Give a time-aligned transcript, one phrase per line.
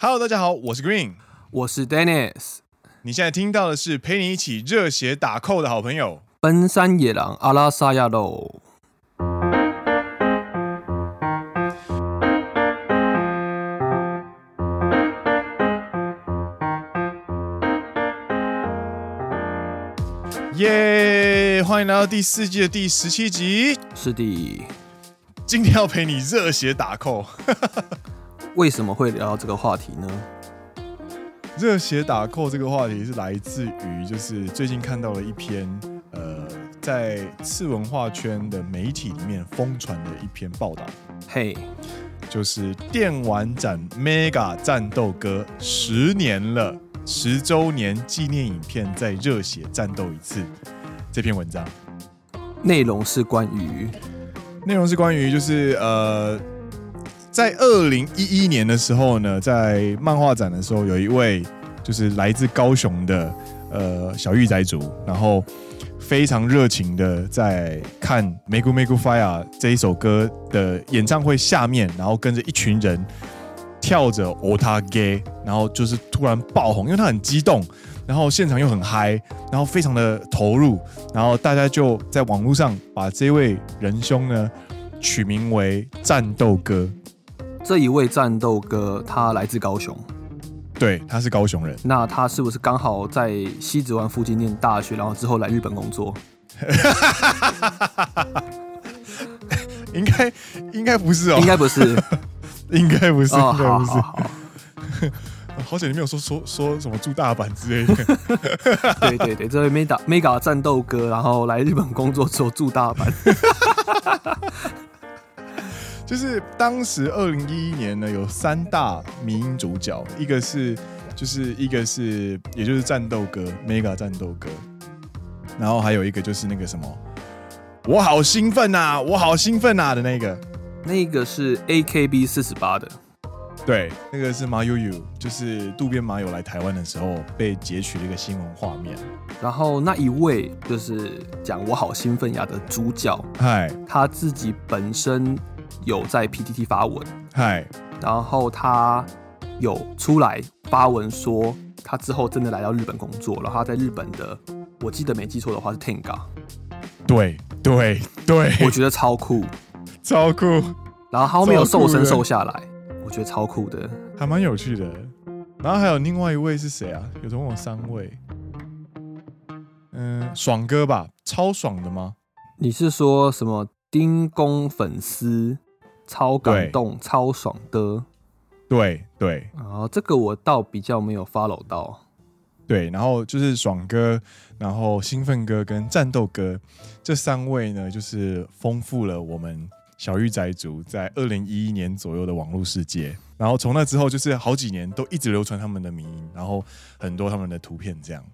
[0.00, 1.14] Hello，大家好，我是 Green，
[1.50, 2.58] 我是 Dennis。
[3.02, 8.60] 你现在听到的是陪你一起热血打 call 的好朋友——奔山野狼阿拉萨亚喽。
[20.54, 21.60] 耶！
[21.66, 23.76] 欢迎来到第四季的第十七集。
[23.96, 24.64] 是的，
[25.44, 27.26] 今天要陪你热血打 call。
[28.58, 30.08] 为什么会聊到这个话题呢？
[31.56, 35.68] 热血打 call 这个话题是来自于，就是最近看到了一篇，
[36.10, 36.44] 呃，
[36.80, 40.84] 在次文化圈的媒体里面疯传的一篇报道。
[41.28, 41.56] 嘿，
[42.28, 46.76] 就是电玩展 Mega 战斗歌十年了。
[47.06, 50.42] 十周年纪念影片再热血战斗一次，
[51.12, 51.64] 这篇文章
[52.62, 53.88] 内容是关于，
[54.66, 56.38] 内容是关于就是呃，
[57.38, 61.40] 在二零一一年的时候呢，在漫画展的时候，有一位
[61.84, 63.32] 就是来自高雄的
[63.70, 65.44] 呃小玉宅族，然后
[66.00, 73.06] 非常热情的在看《Megu Megu Fire》这一首歌的演唱会下面，然后跟着一群人。
[73.80, 77.64] 跳着 Ota Gay，然后就是突然爆红，因为他很激动，
[78.04, 79.12] 然后现场又很嗨，
[79.52, 80.80] 然后非常的投入，
[81.14, 84.50] 然后大家就在网络上把这位仁兄呢
[85.00, 86.90] 取名为战斗哥。
[87.68, 89.94] 这一位战斗哥，他来自高雄，
[90.78, 91.76] 对，他是高雄人。
[91.84, 96.14] 那他是不是刚好在西子湾附近念大学，然后之后来日本工作？
[99.92, 100.32] 应该
[100.72, 101.94] 应该不是哦，应该不是。
[102.72, 103.92] 应该不是，哦、应该不是。
[103.92, 104.30] 好，好，好，
[105.68, 107.94] 好久你没有说说说什么住大阪之类的。
[109.00, 113.12] 对对对，这位 Mega Mega 战斗哥，然后来日本工作之后住大阪。
[116.08, 120.74] 就是当时二零一一年呢，有三大迷音主角，一个是
[121.14, 124.48] 就是一个是也就是战斗哥 Mega 战斗哥，
[125.60, 126.98] 然后还有一个就是那个什么，
[127.86, 130.34] 我好兴奋呐，我好兴奋呐的那个。
[130.82, 132.88] 那个是 AKB 四十八的，
[133.66, 138.96] 对，那个是马友友，就是渡边麻友来台湾的时候被截取了一个新闻画面。
[139.42, 145.36] 然后那一位就是讲我好兴奋呀的主角，嗨，他自己本身
[145.88, 147.66] 有在 PTT 发文，嗨，
[148.02, 149.02] 然后他
[149.58, 154.38] 有出来发文说他之后真的来到日本工作，然后他在日本的，
[154.82, 156.20] 我记得没记错的话是 Tenga，
[157.06, 159.42] 对对对，我觉得超酷。
[160.02, 160.44] 超酷，
[161.10, 162.62] 然后他后面有瘦身瘦下来，
[163.02, 163.88] 我觉得超酷的，
[164.18, 164.84] 还蛮有趣的。
[165.58, 167.02] 然后还有另外一位是谁啊？
[167.22, 168.12] 有总共有三位，
[169.92, 172.16] 嗯，爽哥吧，超爽的吗？
[172.58, 175.56] 你是说什么丁公粉丝
[176.08, 178.04] 超感动、超爽的？
[178.68, 182.00] 对对，然后这个我倒比较没有 follow 到。
[182.66, 184.20] 对，然后就是爽哥，
[184.58, 186.60] 然后兴奋哥跟战斗哥
[187.04, 189.70] 这三位呢，就是丰富了我们。
[189.96, 196.64] 小玉宅族在二零一一年左右的网络世界，然后从那之后就是好几年都一直流传他们的名，然后
[197.00, 198.24] 很多他们的图片这样。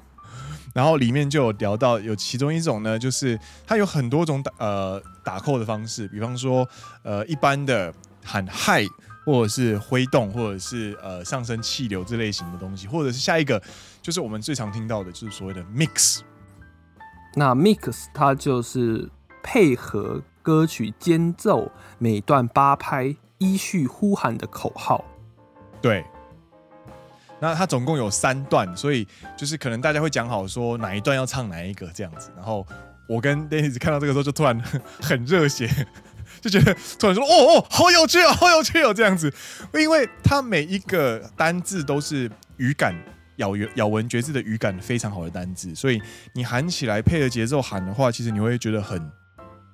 [0.74, 6.66] 然后里面就有聊到，有其中一种呢，就是它有很多种打呃打 call 的方式，比方说
[7.04, 8.86] 呃一般的喊嗨，
[9.26, 13.62] 或者是挥动，或者是呃上升气流这类型的东西，或者是下一个
[14.02, 16.20] 就是我们最常听到的，就是所谓的 mix。
[17.36, 19.10] 那 mix 它就是。
[19.50, 25.06] 配合歌曲间奏，每段八拍依序呼喊的口号。
[25.82, 26.04] 对，
[27.40, 32.30] 那它总共有三段，所以就是可能大家会讲好说哪一段要唱哪一个这样子。
[32.36, 32.68] 然后
[33.08, 34.62] 我跟 Dennis 看到这个时候，就突然
[35.02, 35.70] 很热血，
[36.42, 39.34] 就觉得突然说：“哦哦，好有趣哦，好有趣哦！”这样子，
[39.76, 42.94] 因为它每一个单字都是语感
[43.38, 46.02] 咬咬文嚼字的语感非常好的单字，所以
[46.34, 49.10] 你喊起来配合节奏喊的话，其实你会觉得很。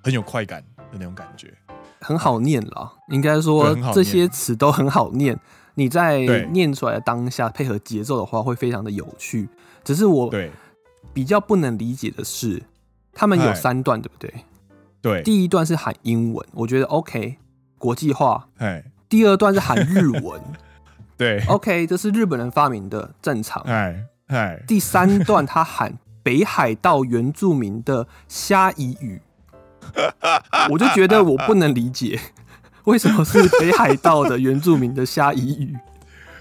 [0.03, 1.53] 很有快感的那种感觉，
[2.01, 2.93] 很好念了。
[3.07, 5.39] 应该说这些词都很好念。
[5.75, 6.19] 你在
[6.51, 9.50] 念出来的当下，配合节奏的话，会非常的有趣。
[9.83, 10.31] 只是我
[11.13, 12.62] 比较不能理解的是，
[13.12, 14.33] 他们有三段，对不对？
[15.01, 15.24] 对。
[15.24, 17.38] 第一段是喊英文，我觉得 OK，
[17.79, 18.50] 国际化。
[19.10, 20.41] 第二段是喊日文，
[21.17, 23.65] 对，OK，这是日本人发明的，正常。
[24.67, 29.22] 第三段他喊北海道原住民的虾夷语。
[30.69, 32.19] 我就觉得我不能理解，
[32.85, 35.77] 为什么是北海道的原住民的虾夷语？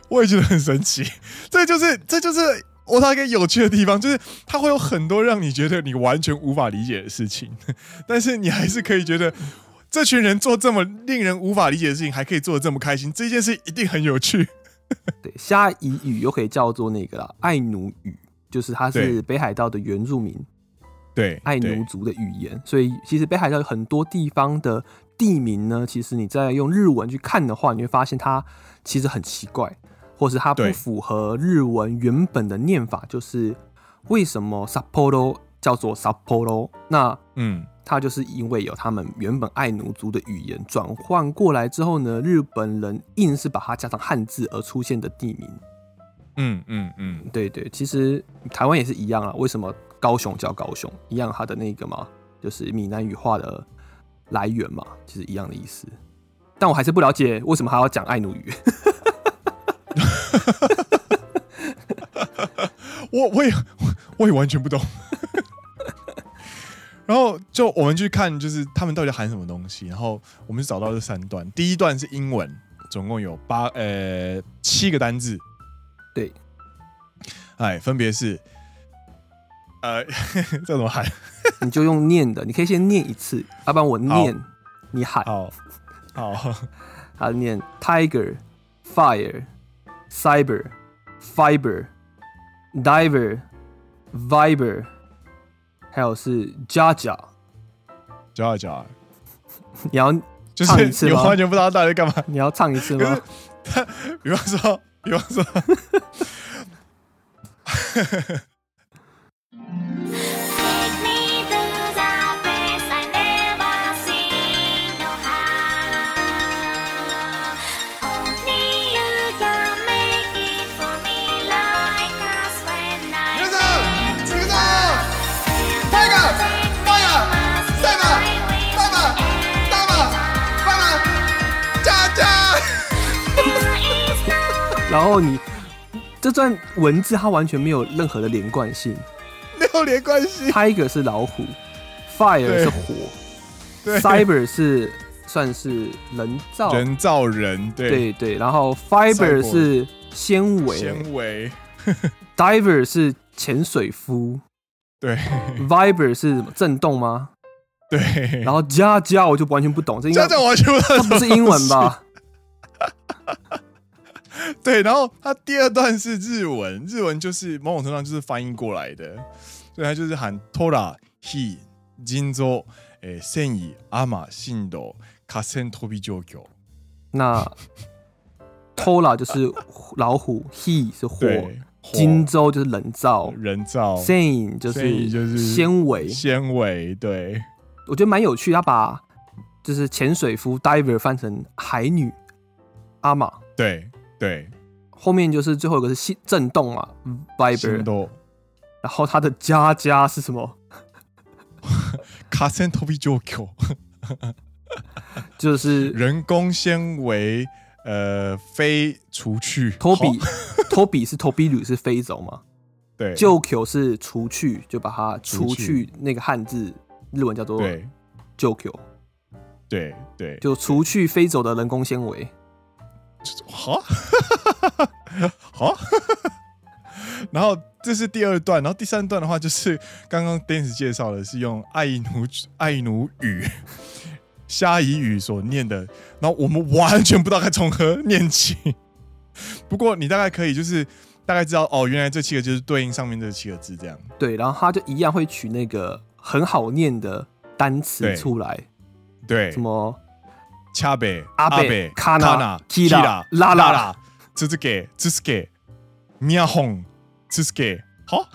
[0.08, 1.04] 我也觉得很神奇。
[1.50, 2.40] 这就是这就是
[2.86, 7.50] 我他一个有趣的地方，就是它会有很多让你觉得你完全无法理解的事情，
[8.06, 9.32] 但是你还是可以觉得
[9.90, 14.48] 这群人做这么令人无法理解的事情，还可以做的这么开心，这件事一定很有趣。
[15.22, 18.18] 对，虾夷语又可以叫做那个啦，爱奴语，
[18.50, 20.34] 就是它是北海道的原住民。
[21.14, 24.82] 对，爱奴族的语言，所以其实北海道有很多地方的
[25.18, 28.44] 地名呢，其实你在用日文去看的话，你会发现它
[28.82, 29.76] 其实很奇怪，
[30.16, 33.04] 或是它不符合日文原本的念法。
[33.08, 33.54] 就是
[34.08, 36.70] 为什么 Sapporo 叫做 Sapporo？
[36.88, 45.48] 那嗯，它就是因为有他们原本爱奴族的语言转换过来之后呢，日本人硬是把它加上汉字而出现的地名。
[46.36, 49.34] 嗯嗯嗯，对对，其实台湾也是一样啊。
[49.34, 49.70] 为什么
[50.02, 50.92] 高雄叫高雄？
[51.08, 52.08] 一样，它的那个嘛，
[52.40, 53.64] 就是闽南语话的
[54.30, 55.86] 来源嘛，其实一样的意思。
[56.58, 58.52] 但我还是不了解为什么还要讲爱奴语。
[63.12, 63.52] 我我也
[64.16, 64.80] 我也完全不懂。
[67.06, 69.86] 然后就我们去看，就是他们到底喊什么东西。
[69.86, 72.52] 然后我们就找到这三段，第一段是英文，
[72.90, 75.38] 总共有八呃七个单字。
[76.12, 76.32] 对，
[77.58, 78.40] 哎，分别是
[79.82, 80.02] 呃
[80.64, 81.04] 这怎么喊？
[81.60, 84.40] 你就用念的，你可以先念一次，要不然我念，
[84.92, 85.24] 你喊。
[85.24, 85.50] 好，
[86.14, 86.32] 好，
[87.18, 88.36] 他念 tiger
[88.94, 89.44] fire
[90.10, 90.64] cyber
[91.20, 91.86] fiber
[92.74, 93.40] diver
[94.14, 94.84] viber。
[95.94, 98.82] 还有是 Jaja，Jaja，
[99.90, 100.10] 你要
[100.54, 101.04] 唱一次吗？
[101.04, 102.14] 就是你完全不知道到底在干嘛。
[102.26, 103.20] 你要唱一次吗？
[104.22, 105.44] 比方说，比方说。
[135.02, 135.36] 然后你
[136.20, 138.96] 这段文字它完全没有任何的连贯性，
[139.58, 140.48] 没有连贯性。
[140.52, 141.42] Tiger 是老虎
[142.16, 142.94] ，Fire 是火
[143.98, 144.92] ，Cyber 是
[145.26, 148.34] 算是人造人造人，对对对。
[148.36, 151.50] 然后 Fiber 是纤维，纤维。
[152.36, 154.38] Diver 是潜水夫，
[155.00, 155.18] 对。
[155.68, 157.30] Viber 是什么震动吗？
[157.90, 157.98] 对。
[158.44, 162.04] 然后加加我就完全不懂，这应该这完全不懂，这不是英文吧？
[164.62, 169.16] 对，然后他第二段是日文，日文就是某种程度上就是翻译过来的，
[169.74, 171.58] 所以他就是喊 Tora He
[172.04, 172.64] Jinzo
[173.02, 174.96] 诶善意阿玛信斗
[175.26, 176.46] 卡森托比九九。
[177.10, 177.44] 那
[178.74, 179.52] Tora 就是
[179.96, 181.26] 老虎，He 是火
[181.82, 186.94] ，Jinzo 就是人造，人造，，sen 就是就是纤维，纤维。
[186.94, 187.40] 对，
[187.86, 189.00] 我觉得蛮有趣，他把
[189.62, 192.12] 就是潜水夫 Diver 翻成海女
[193.02, 193.88] 阿玛，对。
[194.22, 194.48] 对，
[194.88, 196.88] 后面就是最后一个是震动嘛
[197.36, 198.08] ，viber，
[198.80, 200.56] 然后它的加加是什么？
[202.30, 203.48] 卡森托比九九，
[205.36, 207.44] 就是人工纤维，
[207.84, 209.72] 呃，飞除去。
[209.72, 210.06] 托比，
[210.70, 212.42] 托比是托比鲁是飞走嘛？
[212.96, 216.72] 对，九九是除去，就把它除去那个汉字，
[217.10, 217.60] 日文叫做
[218.36, 218.72] 九九。
[219.68, 222.28] 对对，就除去飞走的人工纤维。
[223.46, 223.82] 好，
[225.52, 225.76] 好，
[227.30, 233.46] 然后这是第二段，然后第三段的话就是刚刚 Dance 介绍的，是用爱奴爱奴语、
[234.48, 235.86] 虾夷语所念的，
[236.20, 238.56] 然后我们完全不知道该从何念起。
[239.68, 240.84] 不过你大概可以就是
[241.24, 243.98] 大概知道哦，原来这七个就是对应上面这七个字这样。
[244.18, 248.58] 对，然后他就一样会取那个很好念的单词出来，
[249.26, 249.98] 对，什么？
[250.74, 253.94] 恰贝、阿贝、卡纳、基拉、拉拉、
[254.34, 255.50] 兹兹给、兹斯给、
[256.18, 256.84] 米亚红、
[257.28, 258.26] 兹斯给，好，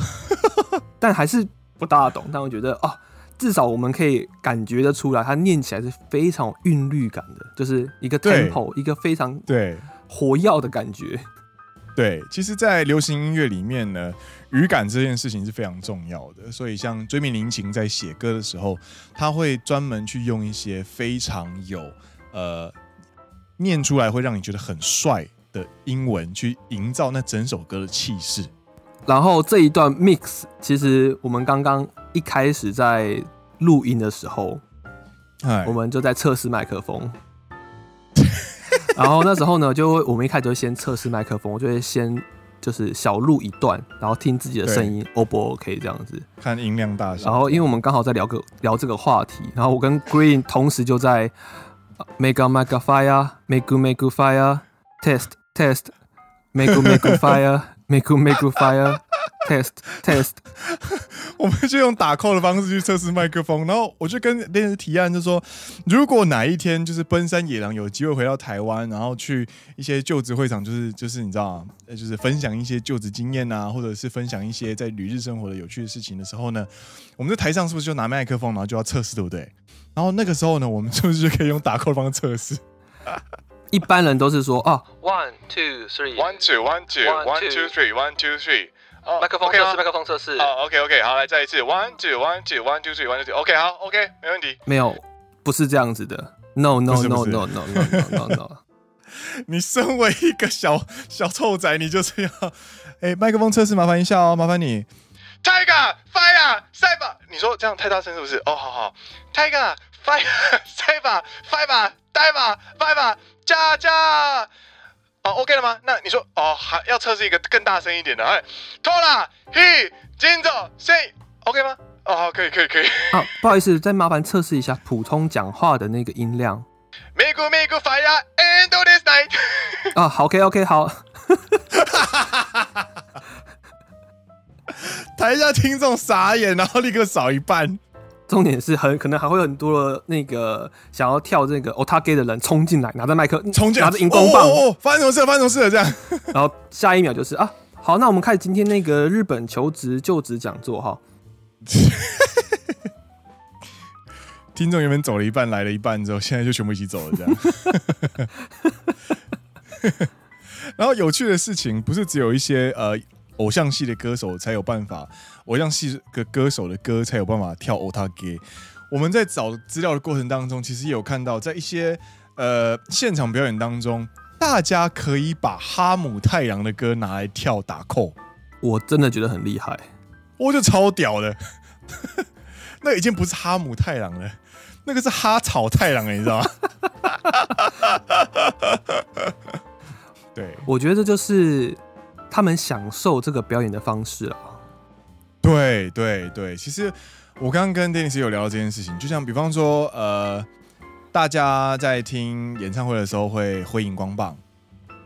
[1.00, 1.48] 但还是
[1.78, 2.26] 不大懂。
[2.32, 2.96] 但我觉得啊，
[3.38, 11.20] 至少我们可以感觉得出来，它念起来是非常有韵律感的，就是一个 tempo，一个非常对活跃的感觉。
[11.96, 14.14] 对，其实，在流行音乐里面呢，
[14.52, 16.52] 语感这件事情是非常重要的。
[16.52, 18.78] 所以，像追名林檎在写歌的时候，
[19.16, 21.92] 他会专门去用一些非常有
[22.32, 22.72] 呃，
[23.58, 28.46] 念出来会让你觉得很帅的英文，去营造那整首歌的气势。
[29.06, 33.24] 然后这一段 mix，其实我们刚刚一开始在
[33.60, 34.60] 录音的时候，
[35.66, 37.10] 我们就在测试麦克风。
[38.98, 42.22] 然后那时候呢，就我们一开始就先测试麦克风，我就会先
[42.60, 47.32] 就是小录一段，然后听自己的声音 O 不 OK 这样子，看音量大小。
[47.32, 51.32] 然后因为我们刚好在聊个聊这个话题，然后我跟 Green 同时就在。
[52.20, 54.62] Mega Mega Fire, Meku Meku Fire,
[55.04, 55.90] Test Test,
[56.54, 57.77] Meku Meku Fire.
[57.88, 59.00] Make make fire,
[59.48, 59.72] test
[60.04, 60.32] test。
[61.38, 65.44] 我们就用打 call 的方式去测试麦克风，然后我就跟电视提案，就说
[65.86, 71.66] 如果哪一天就是奔山野狼有机会回到台湾，然后去一些就职会场，就是就是你知道啊？
[71.90, 76.66] 就是分享一些就职经验啊，或者是分享一些在旅日生活的有趣的事情的时候呢，
[77.16, 79.50] 我们在台上是不是就拿麦克风，然后就要测试，对不对？
[79.94, 82.58] 然后那个时候呢，我们是不是就可以用打 call 方测试？
[83.72, 88.70] 一般人都是说啊，one two three，one two one two one two three one two three，
[89.04, 94.58] 哦，麦克风测试，麦克风测试，好，OK OK，好，来再一次，one two one two one two three one two three，OK，好，OK，没问题。
[94.66, 94.96] 没有，
[95.44, 96.16] 不是这样子的
[96.56, 97.66] ，no no no no no no
[98.12, 98.58] no no。
[99.48, 102.30] 你身为一个小小臭仔，你就是要，
[103.02, 104.86] 哎，麦克风测试，麻烦一下哦，麻烦你
[105.44, 108.38] ，Tiger Fire Cyber，你说这样太大声是不是？
[108.46, 108.94] 哦，好好
[109.34, 109.76] ，Tiger
[110.06, 110.24] Fire
[110.66, 111.92] Cyber Fire。
[112.18, 113.92] 带吧，带吧，加加，
[115.22, 115.78] 哦，OK 了吗？
[115.84, 118.42] 那你说，哦，还要测试一个更大声一点的，哎，
[118.82, 121.78] 拖拉，He，金总，Say，OK 吗？
[122.06, 122.88] 哦，好，可以，可以，可以。
[123.12, 126.66] 啊，不好意思，再麻烦测试一下普通讲话的那个音量。
[127.14, 129.30] 美股，美股，Fire，End of this night。
[129.94, 130.90] 啊，好，OK，OK，好。
[135.18, 137.78] 台下听众傻眼，然后立刻少一半。
[138.28, 145.26] 重点是很可能还会有很多的那个想要跳这个 Otage 的人冲进来，拿着麦克，冲进来，拿着荧光棒，哦哦哦，发生什么事？
[145.26, 145.70] 发生什么事了？
[145.70, 145.94] 这样，
[146.34, 151.00] 然后下一秒就是啊，好，那我们开始今天那个日本求职就职讲座哈。
[154.54, 157.38] 听众原本走了一半，来了一半之后，现在就全部一起走了这样。
[160.76, 163.00] 然后有趣的事情不是只有一些呃。
[163.38, 165.08] 偶像系的歌手才有办法，
[165.48, 168.40] 偶像是个歌手的歌才有办法跳 Otage。
[168.90, 172.00] 我们在找资料的过程当中，其实也有看到，在一些
[172.36, 174.08] 呃现场表演当中，
[174.40, 178.14] 大家可以把哈姆太郎的歌拿来跳打扣，
[178.62, 179.78] 我真的觉得很厉害，
[180.38, 181.36] 我就超屌的。
[182.84, 184.32] 那已经不是哈姆太郎了，
[184.86, 186.46] 那个是哈草太郎，你知道吗？
[190.34, 191.78] 对，我觉得这就是。
[192.30, 194.38] 他们享受这个表演的方式啊，
[195.48, 196.92] 对对对，其实
[197.40, 200.46] 我刚刚跟 Dennis 有聊到这件事情，就像比方说，呃，
[201.12, 204.38] 大家在听演唱会的时候会挥荧光棒，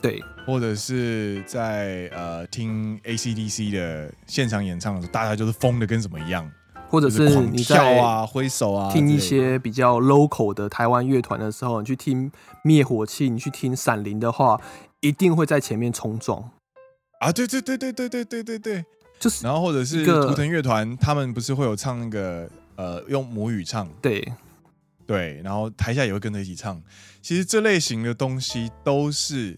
[0.01, 6.49] 对，或者是在呃听 AC/DC 的现场演唱的时候，大家就是疯的跟什么一样，
[6.89, 12.31] 或者是你在跳啊、挥手啊，听一些比较 local 的台湾乐团的时候，你去听
[12.63, 14.59] 灭火器，你去听闪灵的话，
[15.01, 16.49] 一定会在前面冲撞。
[17.19, 18.85] 啊，对对对对对对对对对，
[19.21, 24.33] 就是，然后或者是图腾乐团，他们不是会有唱那个呃用母语唱，对
[25.05, 26.81] 对，然后台下也会跟着一起唱。
[27.21, 29.55] 其实这类型的东西都是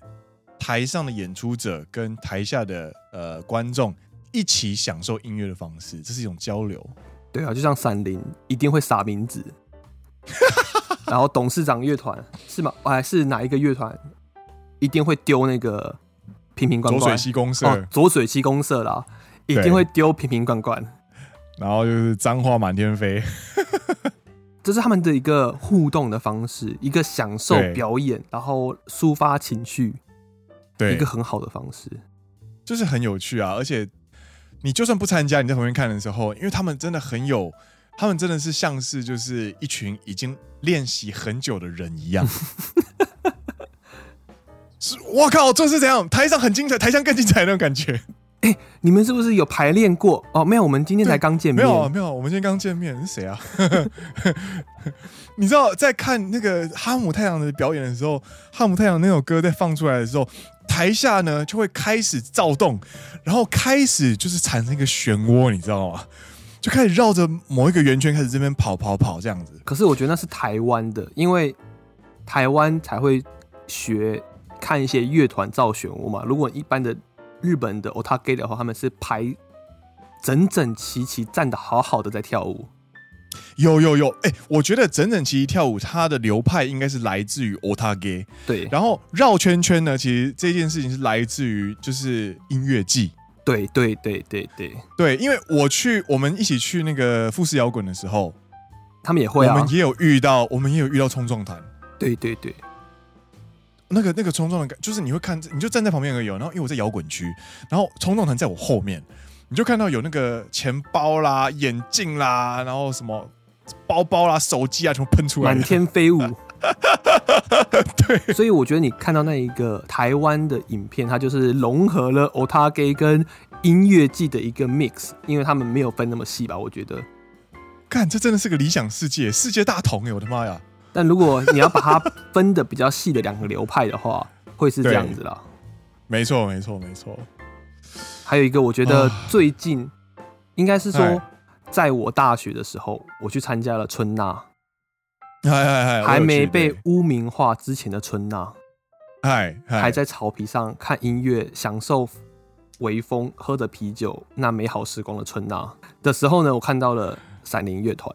[0.59, 3.95] 台上的演出者跟台下的呃观众
[4.33, 6.85] 一起享受音乐的方式，这是一种交流。
[7.31, 9.41] 对啊，就像闪灵一定会撒名字，
[11.07, 12.73] 然后董事长乐团是吗？
[12.83, 13.97] 还是哪一个乐团
[14.79, 15.97] 一定会丢那个？
[16.55, 19.03] 瓶瓶罐罐，左水溪公社哦，左水溪公社啦，
[19.45, 20.85] 一定会丢瓶瓶罐罐，
[21.57, 23.21] 然后就是脏话满天飞，
[24.63, 29.95] 这是他们的一个互动的方式，一个享受表演，然后抒发情绪，
[30.77, 31.89] 对，一个很好的方式，
[32.63, 33.53] 就是很有趣啊！
[33.53, 33.89] 而且
[34.61, 37.51] 你就算不参加，你在旁边看的时候，因为他们真的很有，
[37.97, 42.25] 他们真的是像是就是一群已经练习很久的人一样。
[45.13, 46.07] 我靠，这是怎样？
[46.09, 48.01] 台上很精彩，台上更精彩那种感觉。
[48.43, 50.21] 哎、欸，你们是不是有排练过？
[50.33, 51.65] 哦，没有，我们今天才刚见面。
[51.65, 52.93] 没有，没有，我们今天刚见面。
[53.07, 53.39] 是谁啊？
[55.37, 60.27] 你知道，在看那个哈姆太阳的表演的时候，哈姆太阳那首歌在放出来的时候，
[60.67, 62.77] 台下呢就会开始躁动，
[63.23, 66.03] 然后开始就是产生一个漩涡，你知道吗？
[66.59, 69.53] 就开始绕着某一个圆圈开始这边跑跑跑这样子。
[69.63, 71.55] 可是我觉得那是台湾的，因为
[72.25, 73.23] 台湾才会
[73.67, 74.21] 学。
[74.61, 76.95] 看一些乐团造漩涡嘛，如果一般的
[77.43, 79.35] 日本的 Otage 的话，他们是排
[80.23, 82.69] 整整齐齐站的好好的在跳舞。
[83.57, 88.25] 有有有，哎、欸，我觉得整整齐齐跳舞，它的流派应该是来自于 Otage。
[88.47, 93.11] 对，然后绕圈圈呢，其实这件事情是来自于就是音乐季。
[93.45, 98.33] 对对对对对对，因为我去我们一起去那个富士摇滚的时候，
[99.03, 101.61] 他们也会啊，我们也有遇到，我们也有遇到冲撞团。
[101.99, 102.55] 对对对。
[103.93, 106.27] 那个那个冲撞的感，就是你会看，你就站在旁边而已。
[106.27, 107.25] 然后因为我在摇滚区，
[107.69, 109.01] 然后冲撞团在我后面，
[109.49, 113.29] 你就看到有那个钱包啦、眼镜啦，然后什么
[113.87, 116.19] 包包啦、手机啊，全部喷出来，满天飞舞。
[118.07, 123.25] 对，所以我觉得你看到那一个台湾的影片，它就是融合了 Otage 跟
[123.63, 126.57] 音乐季的一个 mix，因为他们没有分那么细吧？
[126.57, 127.01] 我觉得，
[127.89, 130.13] 看这真的是个理想世界，世界大同哎！
[130.13, 130.61] 我的妈呀！
[130.93, 131.99] 但如果你要把它
[132.31, 134.25] 分的比较细的两个流派的话，
[134.55, 135.41] 会是这样子啦。
[136.07, 137.17] 没错，没错，没错。
[138.23, 139.89] 还有一个，我觉得最近
[140.55, 141.21] 应该是说，
[141.71, 144.43] 在我大学的时候，我去参加了春呐。
[146.05, 148.53] 还没被污名化之前的春娜。
[149.23, 152.07] 嗨，还在草皮上看音乐，享受
[152.79, 158.13] 微风，喝着啤酒，那美好时光的春娜的时候呢，我看到了闪灵乐团。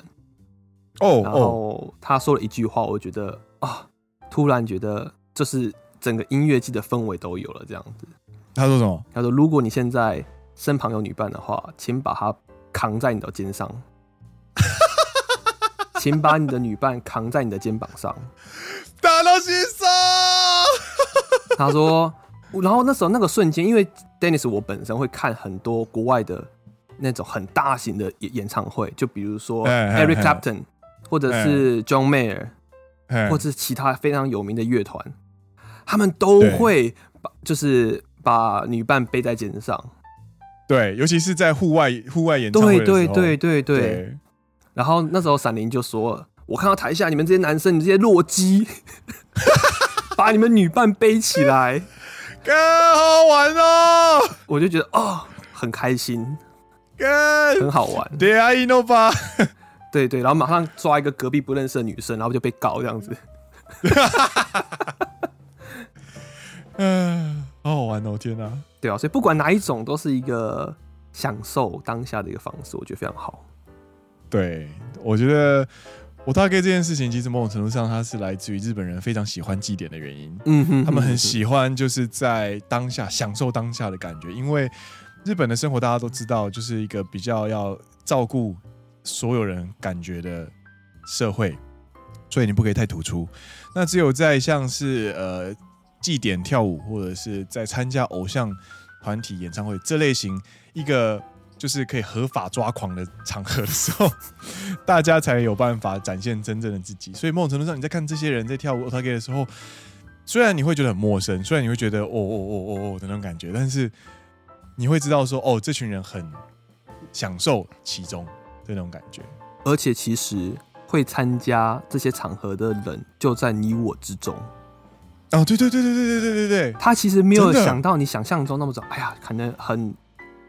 [1.01, 3.87] 哦，然后他说了一句话，我觉得啊，
[4.31, 8.07] 突然觉得就是整个音乐季的氛围都有了这样子。
[8.55, 9.05] 他说什么？
[9.15, 10.25] 他说：“如果你现在
[10.57, 12.35] 身旁有女伴的话，请把她
[12.73, 13.71] 扛在你的肩上，
[16.01, 18.13] 请把你的女伴扛在你的肩膀上。
[19.01, 19.89] ”打到心上。
[21.57, 22.13] 他说，
[22.61, 23.87] 然后那时候那个瞬间，因为
[24.21, 26.45] Dennis 我本身会看很多国外的
[26.97, 30.63] 那种很大型的演演唱会，就比如说 Eric Clapton。
[31.09, 32.49] 或者是 John Mayer，
[33.31, 35.15] 或者是其他非常有名的乐团，
[35.87, 39.93] 他们都会把就是把女伴背在肩上。
[40.69, 42.79] 对，尤其是在户外户外演唱会。
[42.81, 44.19] 对对对对对。
[44.75, 48.67] 然后那时候闪灵就说：“我看到台下你们这些男生，你这些弱鸡，
[50.15, 51.83] 把你们女伴背起来，
[52.45, 56.37] 更好玩哦！”我就觉得哦，很开心，
[56.97, 57.07] 哥
[57.61, 58.09] 很好玩。
[58.19, 59.11] 对啊，伊诺巴。
[59.91, 63.17] 对对，然后马上抓一个隔壁不认识的女生，然后就被告这样子。
[66.77, 68.17] 嗯， 好好玩哦！
[68.19, 70.75] 天哪，对啊，所以不管哪一种，都是一个
[71.13, 73.45] 享受当下的一个方式，我觉得非常好。
[74.31, 74.69] 对，
[75.03, 75.67] 我觉得
[76.27, 80.39] Otage 这件事情，其实某种程度上，它是来自于日本人非常喜欢祭典的原因。
[80.45, 84.71] 嗯哼，他们很喜欢就是在当下享受当下的感觉，因为
[85.25, 88.55] 日本的生活大家都知道，就是一个比较要照顾。
[89.09, 90.47] 所有人感觉的
[91.07, 91.57] 社会，
[92.29, 93.27] 所以你不可以太突出。
[93.75, 95.55] 那只有在像是呃
[96.01, 98.55] 祭典跳舞，或者是在参加偶像
[99.03, 100.41] 团体演唱会这类型
[100.75, 101.21] 一个
[101.57, 104.09] 就是可以合法抓狂的场合的时候，
[104.87, 107.13] 大家才有办法展现真正的自己。
[107.15, 109.47] 所以某种程度上，你在看这些人在跳舞 o t a 的时候，
[110.27, 113.91] 虽然你会觉得很陌生，虽然你会觉得哦哦哦哦哦的那种感觉，但是
[114.77, 116.31] 你会知道说哦，这群人很
[117.13, 118.27] 享受其中。
[118.69, 119.23] 这种感觉，
[119.65, 120.53] 而且其实
[120.87, 124.35] 会参加这些场合的人就在你我之中。
[125.33, 128.83] 哦，对对对对对对对对对，他其实没有想到你想象中那么早。
[128.91, 129.95] 哎呀，可能很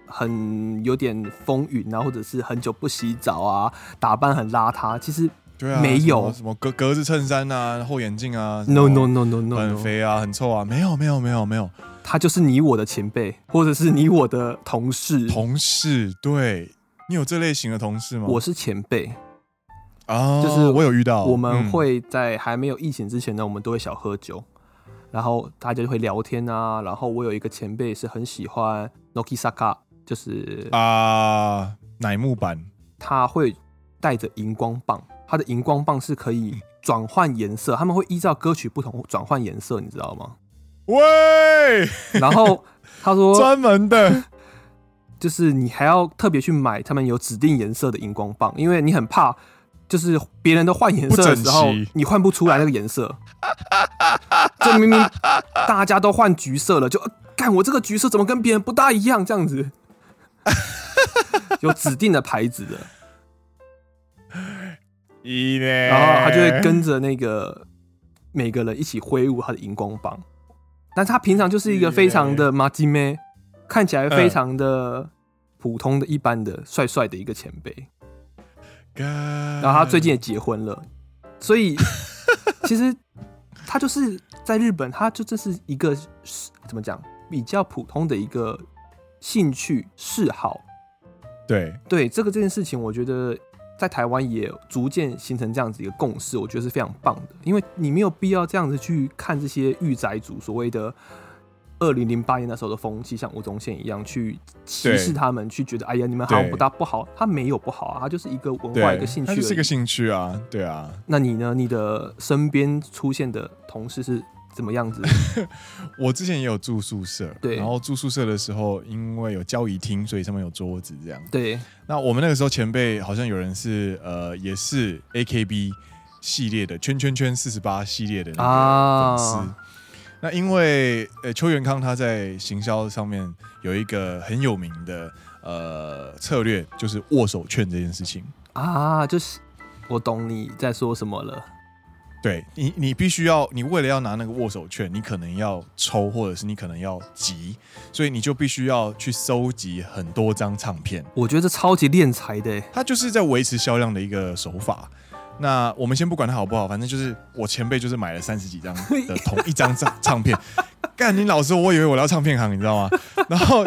[0.05, 4.99] 很有点风云啊，或者是很久不洗澡啊，打扮很邋遢。
[4.99, 11.69] 其实对啊，没有什么格格子衬衫啊，厚眼镜啊，no no no no no，很肥啊，很臭啊，没有没有没有没有，
[12.03, 16.75] 他就是你我的前辈，或者是你我的同事，同事对。
[17.09, 18.27] 你有这类型的同事吗？
[18.29, 19.11] 我是前辈
[20.05, 21.25] 啊，就是我有遇到。
[21.25, 24.43] 我们会在还没有疫情之前呢，我们都会小喝酒，
[25.09, 26.83] 然后大家就会聊天啊。
[26.83, 32.63] 然后我有一个前辈是很喜欢 Nokisaka，就是啊乃木坂，
[32.99, 33.55] 他会
[33.99, 40.35] 带着荧光棒，他的荧光棒是可以转换颜色，他们会依照歌曲不同转换颜色，你知道吗？
[40.85, 42.63] 喂，然后
[43.01, 44.25] 他说 专门的。
[45.19, 49.35] 就是你还要特别去买他们有指定颜色的荧光棒，因为你很怕，
[49.89, 53.17] 就是别人都换颜色的时候，你换不出来那个颜色。
[54.61, 54.97] 这明明
[55.67, 57.01] 大家都换橘色了，就
[57.35, 59.25] 干我这个橘色怎么跟别人不大一样？
[59.25, 59.71] 这样子，
[61.59, 62.77] 有指定的牌子的，
[65.89, 67.67] 然后他就会跟着那个
[68.31, 70.17] 每个人一起挥舞他的荧光棒，
[70.95, 73.17] 但是他平常就是一个非常的马吉妹。
[73.69, 75.07] 看起来非常的
[75.59, 77.87] 普通的一般的帅帅的一个前辈，
[78.95, 80.83] 然后他最近也结婚了，
[81.39, 81.75] 所以
[82.65, 82.93] 其实
[83.67, 85.95] 他就是在日本，他就这是一个
[86.67, 88.59] 怎么讲比较普通的一个
[89.19, 90.59] 兴趣嗜好。
[91.47, 93.37] 对对，这个这件事情，我觉得
[93.77, 100.93] 在台湾也逐渐形成这样子一个共识，我觉得是非常棒的，因为你没有必要这样子去看这些御宅族所谓的。
[101.79, 107.07] 二零零八年那时候的风气，像吴宗宪一样去歧视他们，去觉得哎呀，你们好像不大不好。
[107.15, 110.91] 他没有不好啊，他就是一个文化，一个兴趣，就是一个兴趣啊，对啊。
[111.05, 111.53] 那你呢？
[111.53, 114.21] 你的身边出现的同事是
[114.53, 115.01] 怎么样子？
[115.97, 121.21] 我之前也有住宿舍，对，然后住宿舍的时候，因为有交易厅，所以上面有桌子这样。
[121.31, 121.57] 对。
[121.87, 125.71] 那我们那个时候前辈好像有人是呃，也是 AKB
[126.19, 129.35] 系列的圈圈圈四十八系列的那个粉丝。
[129.37, 129.57] 啊
[130.21, 139.39] 那因为呃，邱元康他在行销上面有一个很有名的呃策略，就是握手券这件事情啊，就是
[139.87, 141.45] 我懂你在说什么了。
[142.21, 147.55] 对你，你必须要，你为了要拿那个握手券，你可能要抽，或者是你可能要集，
[147.93, 151.01] 所以你就必须要去收集很多张唱片。
[151.13, 154.91] 我觉得这超级敛财的，他就是在维持销量的一个手法。
[155.39, 160.37] 那我们先不管它好不好，反正就是我前辈就是买了三十几张的 同一张唱唱片。
[160.95, 162.89] 干你老师，我以为我要唱片行，你知道吗？
[163.29, 163.65] 然后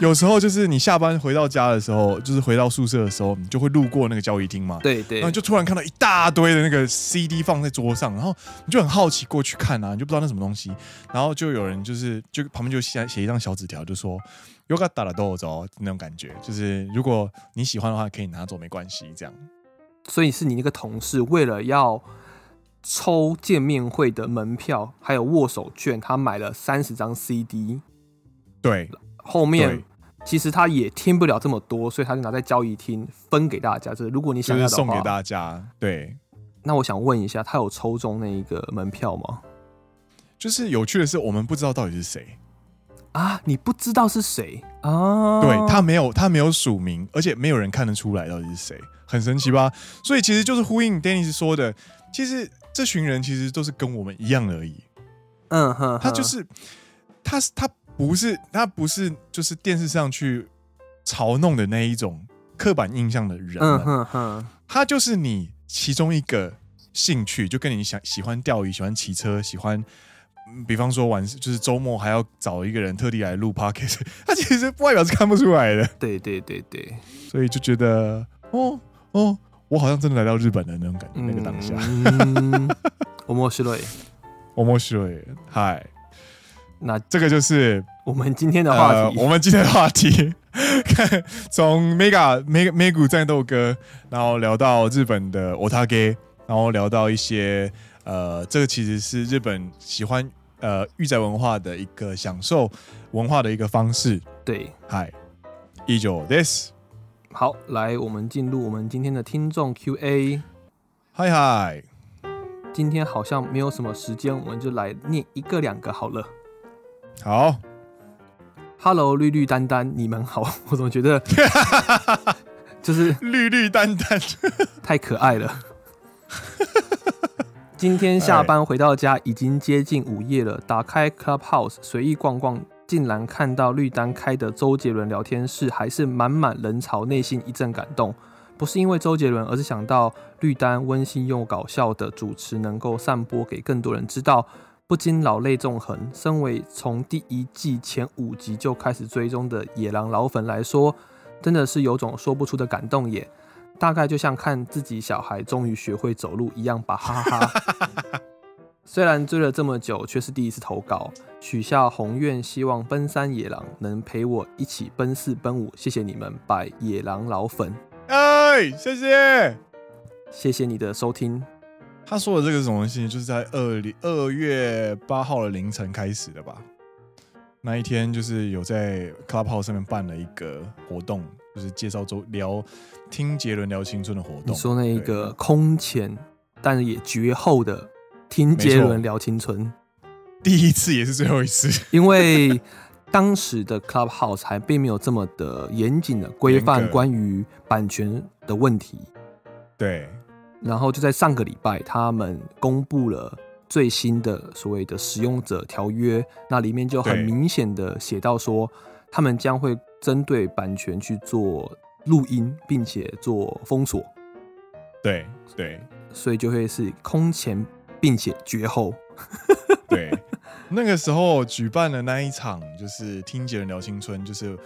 [0.00, 4.80] 有时候就是你下班回到家的时候，就是回到宿舍的时候，你就会路过那个交易厅嘛。
[4.82, 5.20] 对对。
[5.20, 8.34] 然后就突然看到一大堆的那个 CD 放在桌上，然后
[8.66, 10.72] 你就很好奇过去看啊，你就不知道那什么东西。
[11.12, 14.18] 然后就有人就是就旁边就写写一张小纸条，就说
[14.68, 19.06] “Yoga 打了豆走”那种感觉，就是如果你喜欢的话，可以拿走，没关系。
[19.16, 19.32] 这样。
[20.08, 22.02] 所以是你那个同事为了要。
[22.84, 27.80] 抽见面会的门票，还有握手券，他买了三十张 CD。
[28.60, 29.84] 对，后面
[30.24, 33.94] 其实他也听不了这么多，所以他就拿在交易厅分给大家。
[33.94, 35.64] 就是如果你想要的话，送给大家。
[35.78, 36.16] 对。
[36.64, 39.42] 那我想问一下，他有抽中那一个门票吗？
[40.36, 42.36] 就是有趣的是，我们不知道到底是谁
[43.12, 43.40] 啊？
[43.44, 45.40] 你不知道是谁啊？
[45.40, 49.72] 对，他没有，他没有署名，而且没有人看得出来到底是谁，很神奇吧？
[50.04, 51.74] 所以其实就是呼应 Dennis 说的，
[52.12, 52.50] 其实。
[52.74, 54.82] 这群人其实都是跟我们一样而已，
[55.48, 56.42] 嗯哼，他就是，
[57.22, 60.48] 他他不是他不是就是电视上去
[61.04, 66.50] 嘲弄的那一种刻板印象的人，嗯哼哼，他就是你其中一个
[66.94, 69.84] 兴趣，就跟你想喜欢钓鱼、喜欢骑车、喜欢，
[70.66, 76.94] 比方说晚就是周末还要找一个人特地来录 podcast， 他其实外表是看不出来的，对对对对，
[77.30, 78.78] 所以就觉得哦
[79.12, 79.38] 哦。
[79.68, 81.72] 我好像真的来到日本的那种感觉，嗯、那个当下。
[83.24, 83.80] 我面白い，
[84.54, 85.22] 我面白い。
[85.48, 85.86] 嗨，
[86.78, 89.16] 那这个就是我们今天的话题。
[89.16, 90.34] 呃、我们今天的话题，
[90.84, 93.74] 看从 Mega Mega Mega 战斗歌，
[94.10, 97.72] 然后聊到日本的 Otage，然后聊到一些
[98.04, 100.30] 呃，这个其实是日本喜欢
[100.62, 102.70] 呃御宅文化的一个享受
[103.10, 104.18] 文化的一个方式。
[104.44, 105.12] 对，嗨，
[105.86, 106.68] 以上です。
[107.32, 110.42] 好，来，我们进入我们今天的听众 Q&A。
[111.12, 111.82] 嗨嗨，
[112.72, 116.26] 今天好像没有什么时间，我们就来念一个两个好了。
[117.22, 117.56] 好
[118.78, 120.42] ，Hello，绿绿丹丹，你们好。
[120.70, 121.20] 我怎么觉得
[122.80, 124.20] 就是绿绿丹丹
[124.82, 125.58] 太可爱了。
[127.82, 132.64] 今天下班回到家，已经接近午夜了，打开 Clubhouse 随意逛逛。
[132.86, 138.14] 竟然看到绿丹开的周杰伦聊天室，还是满满人潮，内心一阵感动。
[138.56, 144.46] 不是因为周杰伦，而是想到绿丹温馨又搞笑的主持能够散播给更多人知道，
[144.86, 145.98] 不禁老泪纵横。
[146.12, 150.94] 身为从第一季前五集就开始追踪的野狼老粉来说，
[151.42, 153.28] 真的是有种说不出的感动耶。
[153.82, 158.20] 大概就像看自己小孩终于学会走路一样吧，哈哈哈。
[158.86, 161.10] 虽然追了这么久，却是第一次投稿。
[161.40, 165.72] 许下宏愿，希望奔三野狼能陪我一起奔四奔五。
[165.76, 167.74] 谢谢你们，拜野狼老粉。
[168.06, 169.56] 哎，谢谢，
[170.30, 171.42] 谢谢你的收听。
[172.06, 173.08] 他说的这个是什么东西？
[173.08, 176.54] 就是在二零二月八号的凌晨开始的吧？
[177.60, 181.20] 那一天就是有在 Clubhouse 上面办了一个活动，
[181.54, 182.62] 就是介绍周聊
[183.10, 184.44] 听杰伦聊青春的活动。
[184.46, 186.16] 你说那一个空前
[186.60, 187.88] 但也绝后的。
[188.28, 189.70] 听杰伦聊青春，
[190.42, 192.58] 第一次也是最后一次，因为
[193.10, 198.98] 当时的 Clubhouse 还并没有这么的严谨的规范关于版权的问题。
[199.76, 200.08] 对，
[200.62, 203.36] 然后就在上个礼拜，他们公布了
[203.68, 208.66] 最新的所谓的使用者条约，那里面就很明显的写到说，
[209.10, 211.72] 他们将会针对版权去做
[212.04, 214.04] 录音，并且做封锁。
[215.02, 215.24] 对
[215.56, 215.80] 对，
[216.12, 217.64] 所以就会是空前。
[218.02, 218.92] 并且绝后，
[219.88, 220.10] 对，
[220.68, 224.58] 那个时候举办的那一场就是听杰伦聊青春，就是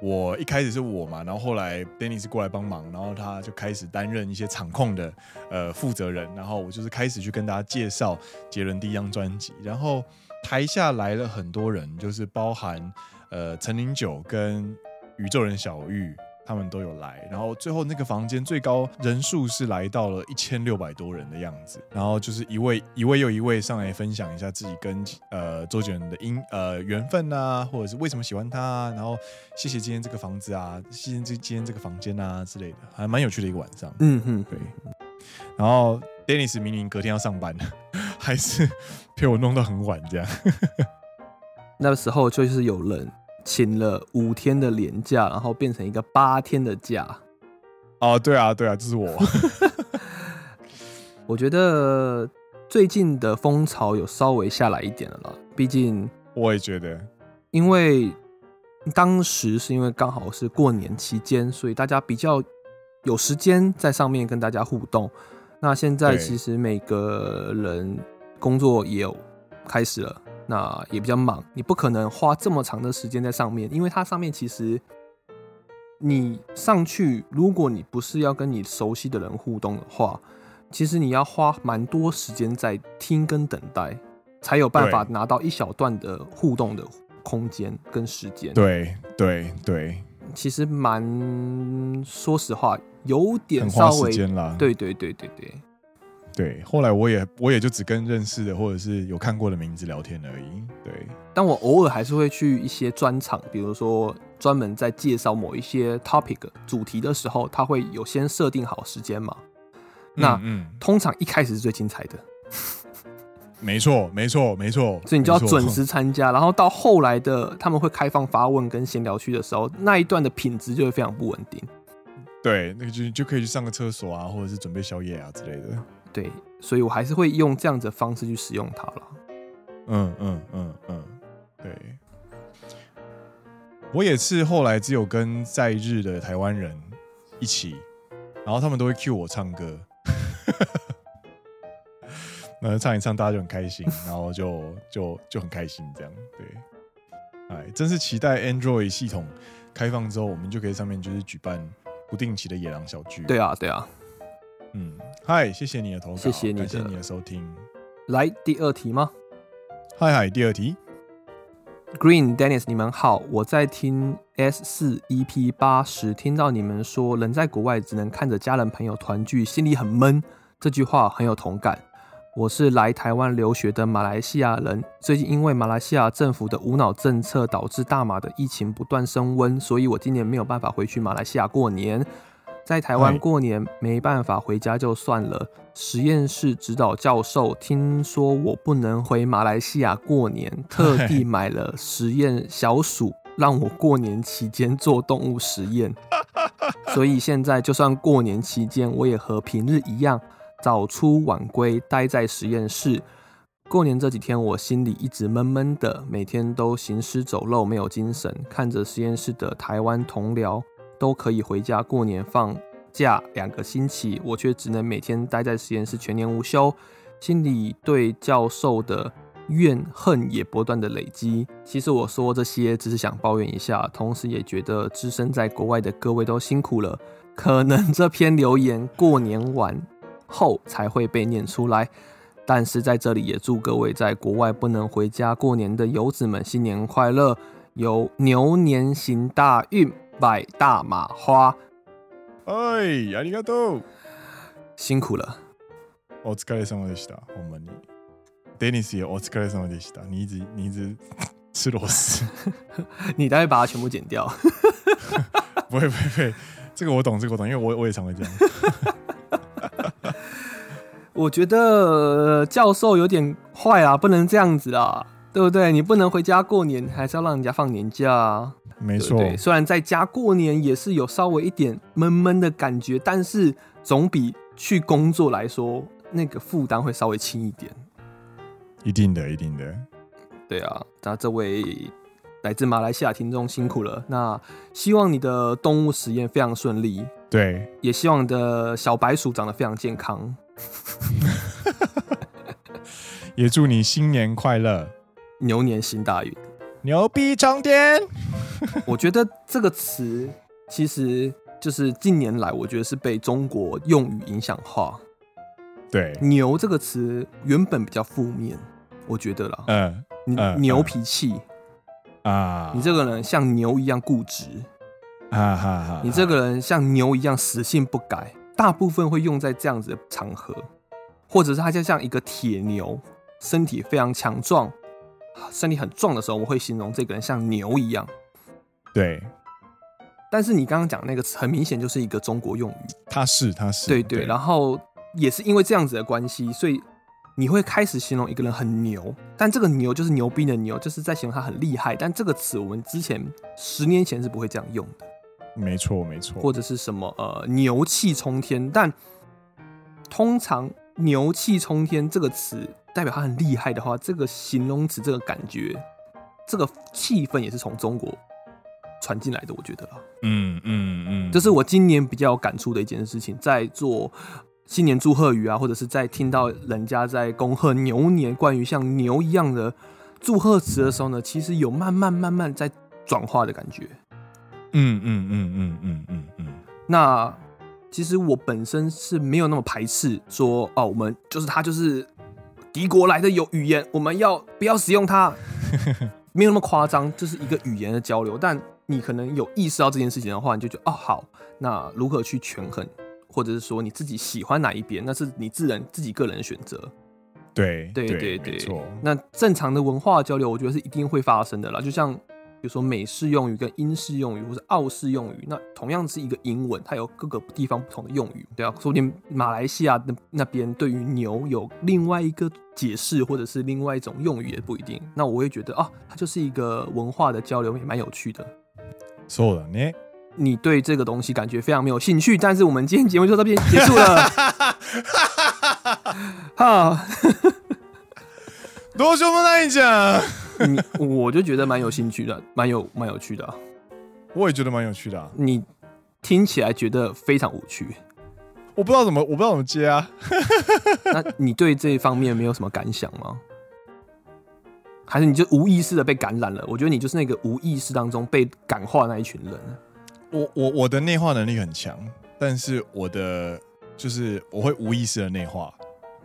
[0.00, 5.12] 我一开始是我嘛，然后后来 Dennis 过来帮忙，然后他就开始担任一些场控的
[5.50, 8.16] 呃负责人，然后我就是开始去跟大家介绍
[8.48, 10.04] 杰伦第一张专辑，然后
[10.44, 12.92] 台下来了很多人，就是包含
[13.34, 14.74] 呃陈零九跟
[15.18, 16.16] 宇宙人小玉。
[16.46, 29.16] 他们都有来，然后最后那个房间最高人数是来到了一千六百多人的样子，然后就是一位一位又一位上来分享一下自己跟呃周杰伦的因呃缘分啊，或者是为什么喜欢他啊，然后
[29.56, 33.90] 谢谢今天这个房子啊，谢谢这今天这个房间啊之类的，还蛮有趣的一个晚上。
[34.00, 34.58] 嗯哼，对。
[35.56, 37.56] 然后 Dennis 明明隔天要上班，
[38.20, 38.68] 还是
[39.16, 40.28] 陪我弄到很晚这样。
[41.80, 43.10] 那个时候就是有人。
[43.44, 47.06] 请了五天的年假，然后变成一个八天的假。
[48.00, 49.08] 哦，对啊，对啊，这是我。
[51.26, 52.28] 我觉得
[52.68, 57.00] 最近的风潮有稍微下来一点了啦，毕竟我也觉得，
[57.50, 58.12] 因为
[58.92, 62.42] 当时是因为刚好是过年期间，所以大家比较
[63.04, 65.10] 有时间在上面跟大家互动。
[65.60, 67.98] 那现在其实每个人
[68.38, 69.16] 工作也有
[69.66, 74.80] 开始了，那也比较忙，你不可能花这么长的时间在上面，因为它上面其实
[75.98, 80.20] 你上去，如果你不是要跟你熟悉的人互动的话，
[80.70, 83.98] 其实你要花蛮多时间在听跟等待，
[84.42, 86.84] 才有办法拿到一小段的互动的
[87.22, 88.52] 空间跟时间。
[88.52, 90.02] 对对对，
[90.34, 94.10] 其实蛮说实话，有点稍微。
[94.58, 95.54] 对对对对对
[96.34, 96.62] 对。
[96.64, 100.62] 后来我也我也就只跟认识的或者是有看过的名字聊天而已。
[100.82, 100.92] 对，
[101.32, 109.36] 但我偶尔还是会去一些专场，比如说专门在介绍某一些 topic 主题的时候，他会有先设定好时间嘛。
[110.16, 112.18] 那嗯，通常一开始是最精彩的，
[113.58, 115.00] 没错，没错，没错。
[115.06, 121.60] 所以你就要准时参加，然后到后来的他们会开放发问跟闲聊区的时候，那一段的品质就会非常不稳定。
[122.42, 125.76] 对，那个就就可以去上个厕所啊，或者是准备宵夜啊之类的。
[126.14, 129.02] 对，所以我还是会用这样子的方式去使用它了。
[129.88, 131.04] 嗯嗯嗯嗯，
[131.60, 131.76] 对。
[133.92, 136.80] 我也是后来只有跟在日的台湾人
[137.40, 137.76] 一起，
[138.44, 139.78] 然后他们都会 cue 我唱歌。
[142.60, 146.46] 那唱一唱，大家就很开心，然后就就就很开心，这样对。
[147.56, 149.26] 哎，真是期待 Android 系统
[149.74, 151.60] 开放之后，我们就可以上面就是举办
[152.08, 153.24] 不定期的野狼小聚。
[153.24, 153.86] 对啊，对啊。
[154.76, 154.92] 嗯，
[155.24, 157.48] 嗨，谢谢你的投稿，谢谢你的，谢谢你的收听。
[158.08, 159.08] 来第二题吗？
[159.96, 160.76] 嗨嗨，第二题。
[162.00, 170.20] Green Dennis，你们好，我在听 S 四 EP 八时，听到你们说人在国外只能看着家人朋友团聚，心里很闷。
[170.58, 171.78] 这句话很有同感。
[172.34, 182.04] 我是来台湾留学的马来西亚人，最近因为马来西亚政府的无脑政策，导致大马的疫情不断升温，所以我今年没有办法回去马来西亚过年。
[182.64, 195.94] 在台湾过年没办法回家就算了，实验室指导教授听说我不能回马来西亚过年，特地 买了实验小鼠让我过年期间做动物实验。
[196.94, 200.18] 所以现在就算过年期间，我也和平日一样
[200.62, 203.02] 早出晚归，待在实验室。
[203.68, 210.62] 过年这几天，我心里一直闷闷的，每天都行尸走肉，没有精神，看着实验室的台湾同僚。
[211.04, 212.56] 都可以回家过年放
[212.90, 216.74] 假两个星期，我却只能每天待在实验室全年无休，
[217.20, 219.12] 心里对教授的
[219.48, 221.46] 怨恨也不断的累积。
[221.62, 226.98] 其实我说这些只是想抱怨一下，同时也觉得置身在国外的各位都辛苦了。
[227.34, 229.78] 可能这篇留言过年完
[230.26, 231.86] 后才会被念出来，
[232.46, 237.36] 但是在这里也祝各位在国外不能回家过年的游子们新年快乐，
[237.74, 239.92] 有牛年行大运。
[240.19, 241.55] 拜大马花，
[242.45, 243.83] 哎，ありがとう，
[244.75, 245.37] 辛苦了。
[246.23, 247.23] お疲れ様でした。
[247.35, 247.69] ほんまに。
[248.59, 250.01] デニス也お疲れ様でした。
[250.03, 250.95] 你一直你一直
[251.53, 252.25] 吃螺丝，
[253.15, 254.27] 你待会把它全部剪掉。
[255.69, 256.33] 不会不会不会，
[256.75, 258.31] 这个我懂，这个我懂，因为我我也常会这样。
[261.13, 265.71] 我觉得教授有点坏啊，不能这样子啊，对不对？
[265.71, 268.55] 你不能回家过年，还是要让人家放年假啊。
[268.84, 275.82] 没错，虽然在家过年也是有稍微一点闷闷的感觉，但是总比去工作来说，
[276.12, 277.72] 那个负担会稍微轻一点。
[278.82, 279.74] 一定的，一定的。
[280.46, 281.64] 对啊，那这位
[282.42, 284.04] 来自马来西亚听众辛苦了。
[284.06, 284.38] 那
[284.74, 287.02] 希望你的动物实验非常顺利。
[287.30, 290.36] 对，也希望你的小白鼠长得非常健康。
[293.34, 294.90] 也祝你新年快乐，
[295.40, 296.36] 牛年行大运。
[296.82, 298.02] 牛逼冲天！
[298.86, 300.28] 我觉得这个词
[300.68, 304.98] 其实就是近年来，我觉得是被中国用语影响化。
[305.90, 308.58] 对，牛这个词原本比较负面，
[309.06, 309.64] 我觉得啦。
[309.68, 311.34] 嗯，你牛脾气
[312.22, 314.46] 啊，你这个人像牛一样固执
[315.30, 320.54] 啊哈哈，你这个人像牛一样死性不改，大部分会用在这样子的场合，
[321.28, 322.98] 或者是他就像一个铁牛，
[323.40, 324.72] 身体非常强壮。
[325.50, 328.06] 身体很壮的时候，我会形容这个人像牛一样。
[328.94, 329.20] 对，
[330.30, 332.74] 但是你刚刚讲那个词，很明显就是一个中国用语。
[333.06, 333.88] 他是，他是。
[333.88, 334.80] 对对，对，然后
[335.14, 336.80] 也是因为这样子的关系，所以
[337.36, 339.14] 你会开始形容一个人很牛。
[339.36, 341.96] 但这个牛就是牛逼的牛，就是在形容他很厉害。
[341.96, 343.20] 但这个词我们之前
[343.56, 345.06] 十年前是不会这样用的。
[345.56, 346.40] 没错，没错。
[346.40, 348.92] 或者是什么呃牛气冲天，但
[350.08, 352.68] 通常牛气冲天这个词。
[352.94, 355.74] 代表他很厉害的话，这个形容词，这个感觉，
[356.46, 358.16] 这个气氛也是从中国
[359.04, 359.92] 传进来的，我觉得啦。
[360.22, 364.10] 嗯嗯嗯，这是我今年比较有感触的一件事情，在做
[364.64, 369.74] 新年祝贺语啊，或者是在听到人家在恭贺牛年，关于像牛一样的
[370.20, 372.70] 祝贺词的时候呢，其实有慢慢慢慢在
[373.04, 373.86] 转化的感觉。
[374.72, 376.46] 嗯嗯嗯嗯嗯嗯嗯。
[376.88, 377.36] 那
[377.90, 382.06] 其实我本身是没有那么排斥说哦，我们就是他就是
[382.72, 385.30] 敌国来的有语言，我们要不要使用它？
[386.32, 388.36] 没有那么夸张，这是一个语言的交流。
[388.36, 391.24] 但你可能有意识到这件事情的话，你就觉得哦好，
[391.58, 392.86] 那如何去权衡？
[393.28, 396.80] 或者是说你自己喜欢哪一边，那是你自然自己个人的选择。
[397.52, 398.58] 对对对对。
[399.02, 401.80] 那正常的文化交流，我觉得是一定会发生的啦。
[401.80, 402.20] 就像比
[402.62, 408.46] 如说美式用语跟英式用语，或是澳式用语，那同样是一个英文，它有各个地方不同的用语。
[408.54, 415.00] 对啊，说不定马来西亚那那边对于牛有另外一个解释，或者是另外一种用语也不一定。
[415.14, 418.46] 那我会觉得啊，它就是一个文化的交流，也蛮有趣的。
[419.33, 419.93] そうだね。
[420.35, 424.29] 你对这个东西感觉非常没有兴趣，但是我们今天节目就到这边结束了。
[426.55, 427.05] 哈，
[428.97, 430.21] 多说不那一讲，
[430.59, 433.53] 你我就觉得蛮有兴趣的，蛮有蛮有趣的、啊。
[434.33, 435.29] 我也觉得蛮有趣的、啊。
[435.35, 435.61] 你
[436.21, 437.87] 听起来觉得非常无趣，
[438.75, 440.09] 我不知道怎么，我不知道怎么接啊。
[441.05, 443.35] 那你对这一方面没有什么感想吗？
[445.06, 446.64] 还是你就无意识的被感染了？
[446.66, 449.58] 我觉得你就是那个无意识当中被感化那一群人。
[450.30, 451.98] 我我我的内化能力很强，
[452.38, 453.60] 但是我的
[453.96, 455.72] 就是我会无意识的内化，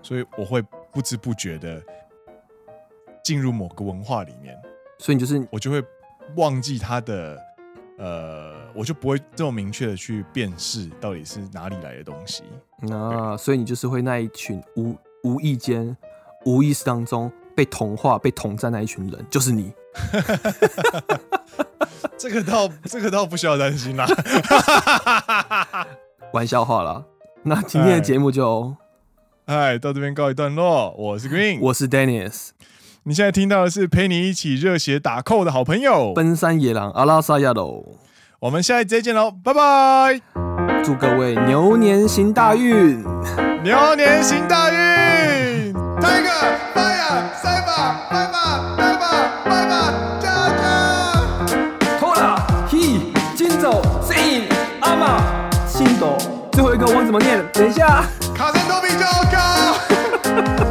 [0.02, 0.62] 所以我会
[0.92, 1.82] 不知不觉的
[3.24, 4.58] 进入某个文化里面，
[4.98, 5.84] 所以你就是我就会
[6.36, 7.40] 忘记他的
[8.00, 12.44] 呃，我就不会这么明确的去辨识到底是哪里来的东西。
[12.82, 15.96] 那所以你就是会那一群无无意间、
[16.46, 19.74] 无意识当中被同化、被统战那一群人，就是你。
[22.18, 24.07] 这个倒这个倒不需要担心啦，
[26.32, 27.03] 玩笑话啦。
[27.43, 28.74] 那今天的节目就，
[29.43, 30.95] 哎，到这边告一段落。
[30.97, 32.51] 我是 Green，我是 Dennis。
[33.03, 37.86] 你现在听到的是陪你一起热血打 call 的好朋友，奔山野狼阿拉萨亚罗。
[38.39, 40.22] 我们下一集再见喽，拜拜！
[40.82, 43.03] 祝各位牛年行大运，
[43.64, 46.68] 牛年行大运，Tiger
[56.60, 57.41] 最后一个我怎么念？
[57.53, 58.03] 等一下，
[58.36, 58.60] 卡就。